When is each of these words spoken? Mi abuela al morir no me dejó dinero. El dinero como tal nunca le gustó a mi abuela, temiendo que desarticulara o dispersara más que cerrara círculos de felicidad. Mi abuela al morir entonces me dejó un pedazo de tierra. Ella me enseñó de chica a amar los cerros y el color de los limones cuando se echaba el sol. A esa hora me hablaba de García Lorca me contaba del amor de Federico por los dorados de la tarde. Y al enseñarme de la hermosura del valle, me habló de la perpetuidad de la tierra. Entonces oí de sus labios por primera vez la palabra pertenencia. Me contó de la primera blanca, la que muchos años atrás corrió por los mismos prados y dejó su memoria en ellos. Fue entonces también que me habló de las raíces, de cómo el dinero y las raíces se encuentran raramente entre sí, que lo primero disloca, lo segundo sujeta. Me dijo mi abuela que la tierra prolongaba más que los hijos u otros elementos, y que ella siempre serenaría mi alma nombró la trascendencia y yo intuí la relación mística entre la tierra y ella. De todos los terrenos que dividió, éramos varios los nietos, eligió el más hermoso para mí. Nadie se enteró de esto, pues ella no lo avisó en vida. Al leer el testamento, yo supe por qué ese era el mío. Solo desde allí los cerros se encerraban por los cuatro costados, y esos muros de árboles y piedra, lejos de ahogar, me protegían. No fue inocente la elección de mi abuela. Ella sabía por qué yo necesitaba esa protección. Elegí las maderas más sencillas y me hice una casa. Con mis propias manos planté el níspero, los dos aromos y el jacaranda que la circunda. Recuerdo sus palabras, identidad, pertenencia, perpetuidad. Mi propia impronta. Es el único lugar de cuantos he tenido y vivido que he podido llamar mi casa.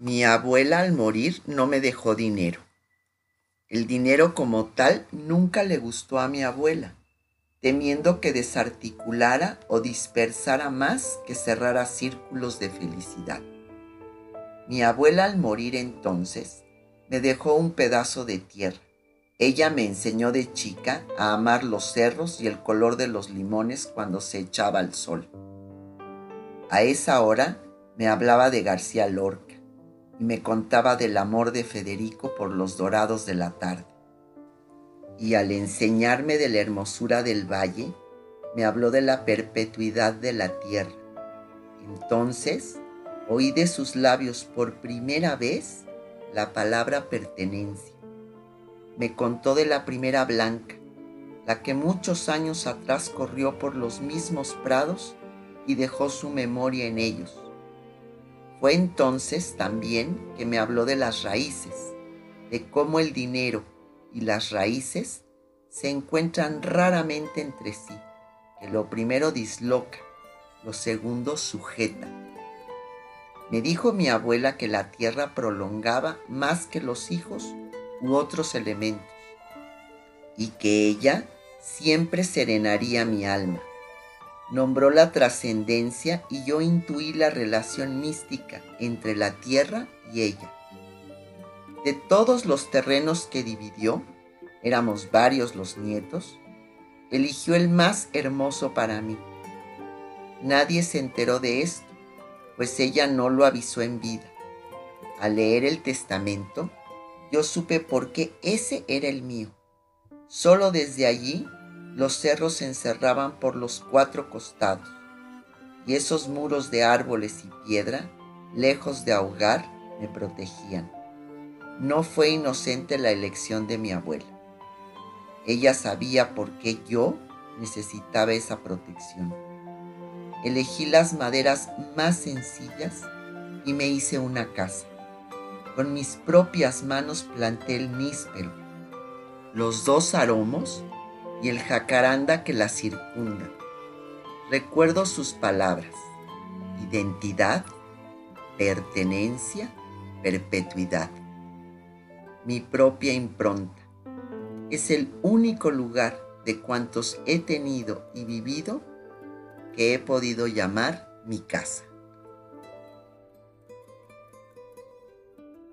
Mi 0.00 0.22
abuela 0.22 0.78
al 0.78 0.92
morir 0.92 1.42
no 1.46 1.66
me 1.66 1.80
dejó 1.80 2.14
dinero. 2.14 2.60
El 3.68 3.88
dinero 3.88 4.32
como 4.32 4.66
tal 4.66 5.08
nunca 5.10 5.64
le 5.64 5.76
gustó 5.78 6.20
a 6.20 6.28
mi 6.28 6.44
abuela, 6.44 6.94
temiendo 7.60 8.20
que 8.20 8.32
desarticulara 8.32 9.58
o 9.66 9.80
dispersara 9.80 10.70
más 10.70 11.18
que 11.26 11.34
cerrara 11.34 11.84
círculos 11.84 12.60
de 12.60 12.70
felicidad. 12.70 13.40
Mi 14.68 14.84
abuela 14.84 15.24
al 15.24 15.36
morir 15.36 15.74
entonces 15.74 16.62
me 17.10 17.18
dejó 17.18 17.54
un 17.54 17.72
pedazo 17.72 18.24
de 18.24 18.38
tierra. 18.38 18.78
Ella 19.40 19.68
me 19.68 19.84
enseñó 19.84 20.30
de 20.30 20.52
chica 20.52 21.02
a 21.18 21.32
amar 21.32 21.64
los 21.64 21.92
cerros 21.92 22.40
y 22.40 22.46
el 22.46 22.62
color 22.62 22.98
de 22.98 23.08
los 23.08 23.30
limones 23.30 23.88
cuando 23.88 24.20
se 24.20 24.38
echaba 24.38 24.78
el 24.78 24.94
sol. 24.94 25.28
A 26.70 26.82
esa 26.82 27.20
hora 27.20 27.60
me 27.96 28.06
hablaba 28.06 28.50
de 28.50 28.62
García 28.62 29.08
Lorca 29.08 29.47
me 30.18 30.42
contaba 30.42 30.96
del 30.96 31.16
amor 31.16 31.52
de 31.52 31.62
Federico 31.62 32.34
por 32.34 32.50
los 32.50 32.76
dorados 32.76 33.24
de 33.24 33.34
la 33.34 33.50
tarde. 33.52 33.86
Y 35.18 35.34
al 35.34 35.52
enseñarme 35.52 36.38
de 36.38 36.48
la 36.48 36.58
hermosura 36.58 37.22
del 37.22 37.50
valle, 37.50 37.92
me 38.56 38.64
habló 38.64 38.90
de 38.90 39.00
la 39.00 39.24
perpetuidad 39.24 40.12
de 40.12 40.32
la 40.32 40.58
tierra. 40.60 40.92
Entonces 41.86 42.80
oí 43.28 43.52
de 43.52 43.66
sus 43.66 43.94
labios 43.94 44.44
por 44.44 44.74
primera 44.74 45.36
vez 45.36 45.84
la 46.34 46.52
palabra 46.52 47.08
pertenencia. 47.08 47.94
Me 48.96 49.14
contó 49.14 49.54
de 49.54 49.66
la 49.66 49.84
primera 49.84 50.24
blanca, 50.24 50.74
la 51.46 51.62
que 51.62 51.74
muchos 51.74 52.28
años 52.28 52.66
atrás 52.66 53.10
corrió 53.10 53.58
por 53.58 53.76
los 53.76 54.00
mismos 54.00 54.56
prados 54.64 55.14
y 55.66 55.76
dejó 55.76 56.08
su 56.08 56.30
memoria 56.30 56.86
en 56.86 56.98
ellos. 56.98 57.47
Fue 58.60 58.74
entonces 58.74 59.56
también 59.56 60.18
que 60.36 60.44
me 60.44 60.58
habló 60.58 60.84
de 60.84 60.96
las 60.96 61.22
raíces, 61.22 61.94
de 62.50 62.68
cómo 62.68 62.98
el 62.98 63.12
dinero 63.12 63.62
y 64.12 64.22
las 64.22 64.50
raíces 64.50 65.22
se 65.68 65.90
encuentran 65.90 66.62
raramente 66.62 67.40
entre 67.40 67.72
sí, 67.72 67.94
que 68.60 68.68
lo 68.68 68.90
primero 68.90 69.30
disloca, 69.30 69.98
lo 70.64 70.72
segundo 70.72 71.36
sujeta. 71.36 72.08
Me 73.50 73.62
dijo 73.62 73.92
mi 73.92 74.08
abuela 74.08 74.56
que 74.56 74.66
la 74.66 74.90
tierra 74.90 75.36
prolongaba 75.36 76.18
más 76.28 76.66
que 76.66 76.80
los 76.80 77.12
hijos 77.12 77.54
u 78.00 78.14
otros 78.14 78.56
elementos, 78.56 79.06
y 80.36 80.48
que 80.48 80.88
ella 80.88 81.28
siempre 81.60 82.24
serenaría 82.24 83.04
mi 83.04 83.24
alma 83.24 83.60
nombró 84.50 84.90
la 84.90 85.12
trascendencia 85.12 86.24
y 86.30 86.44
yo 86.44 86.60
intuí 86.60 87.12
la 87.12 87.30
relación 87.30 88.00
mística 88.00 88.62
entre 88.78 89.14
la 89.14 89.32
tierra 89.32 89.88
y 90.12 90.22
ella. 90.22 90.52
De 91.84 91.92
todos 91.92 92.46
los 92.46 92.70
terrenos 92.70 93.26
que 93.26 93.42
dividió, 93.42 94.02
éramos 94.62 95.10
varios 95.10 95.54
los 95.54 95.76
nietos, 95.76 96.38
eligió 97.10 97.54
el 97.54 97.68
más 97.68 98.08
hermoso 98.12 98.74
para 98.74 99.00
mí. 99.00 99.18
Nadie 100.42 100.82
se 100.82 100.98
enteró 100.98 101.40
de 101.40 101.62
esto, 101.62 101.86
pues 102.56 102.78
ella 102.80 103.06
no 103.06 103.30
lo 103.30 103.44
avisó 103.44 103.82
en 103.82 104.00
vida. 104.00 104.30
Al 105.20 105.36
leer 105.36 105.64
el 105.64 105.82
testamento, 105.82 106.70
yo 107.30 107.42
supe 107.42 107.80
por 107.80 108.12
qué 108.12 108.32
ese 108.42 108.84
era 108.88 109.08
el 109.08 109.22
mío. 109.22 109.48
Solo 110.26 110.70
desde 110.70 111.06
allí 111.06 111.46
los 111.98 112.12
cerros 112.12 112.52
se 112.52 112.64
encerraban 112.64 113.40
por 113.40 113.56
los 113.56 113.84
cuatro 113.90 114.30
costados, 114.30 114.88
y 115.84 115.96
esos 115.96 116.28
muros 116.28 116.70
de 116.70 116.84
árboles 116.84 117.42
y 117.44 117.50
piedra, 117.66 118.08
lejos 118.54 119.04
de 119.04 119.12
ahogar, 119.12 119.68
me 120.00 120.06
protegían. 120.06 120.92
No 121.80 122.04
fue 122.04 122.28
inocente 122.28 122.98
la 122.98 123.10
elección 123.10 123.66
de 123.66 123.78
mi 123.78 123.90
abuela. 123.90 124.24
Ella 125.44 125.74
sabía 125.74 126.36
por 126.36 126.52
qué 126.60 126.78
yo 126.88 127.16
necesitaba 127.58 128.32
esa 128.32 128.60
protección. 128.60 129.34
Elegí 130.44 130.86
las 130.86 131.14
maderas 131.14 131.68
más 131.96 132.16
sencillas 132.16 133.02
y 133.64 133.72
me 133.72 133.88
hice 133.88 134.20
una 134.20 134.52
casa. 134.52 134.86
Con 135.74 135.94
mis 135.94 136.14
propias 136.14 136.84
manos 136.84 137.24
planté 137.34 137.74
el 137.74 137.98
níspero, 137.98 138.52
los 139.52 139.84
dos 139.84 140.14
aromos 140.14 140.84
y 141.42 141.48
el 141.48 141.58
jacaranda 141.58 142.44
que 142.44 142.52
la 142.52 142.68
circunda. 142.68 143.50
Recuerdo 144.50 145.06
sus 145.06 145.34
palabras, 145.34 145.94
identidad, 146.88 147.64
pertenencia, 148.56 149.70
perpetuidad. 150.22 151.10
Mi 152.44 152.60
propia 152.60 153.12
impronta. 153.12 153.82
Es 154.70 154.90
el 154.90 155.12
único 155.22 155.70
lugar 155.70 156.18
de 156.44 156.60
cuantos 156.60 157.20
he 157.26 157.38
tenido 157.38 158.10
y 158.14 158.24
vivido 158.24 158.80
que 159.74 159.94
he 159.94 159.98
podido 159.98 160.46
llamar 160.46 161.08
mi 161.26 161.40
casa. 161.40 161.84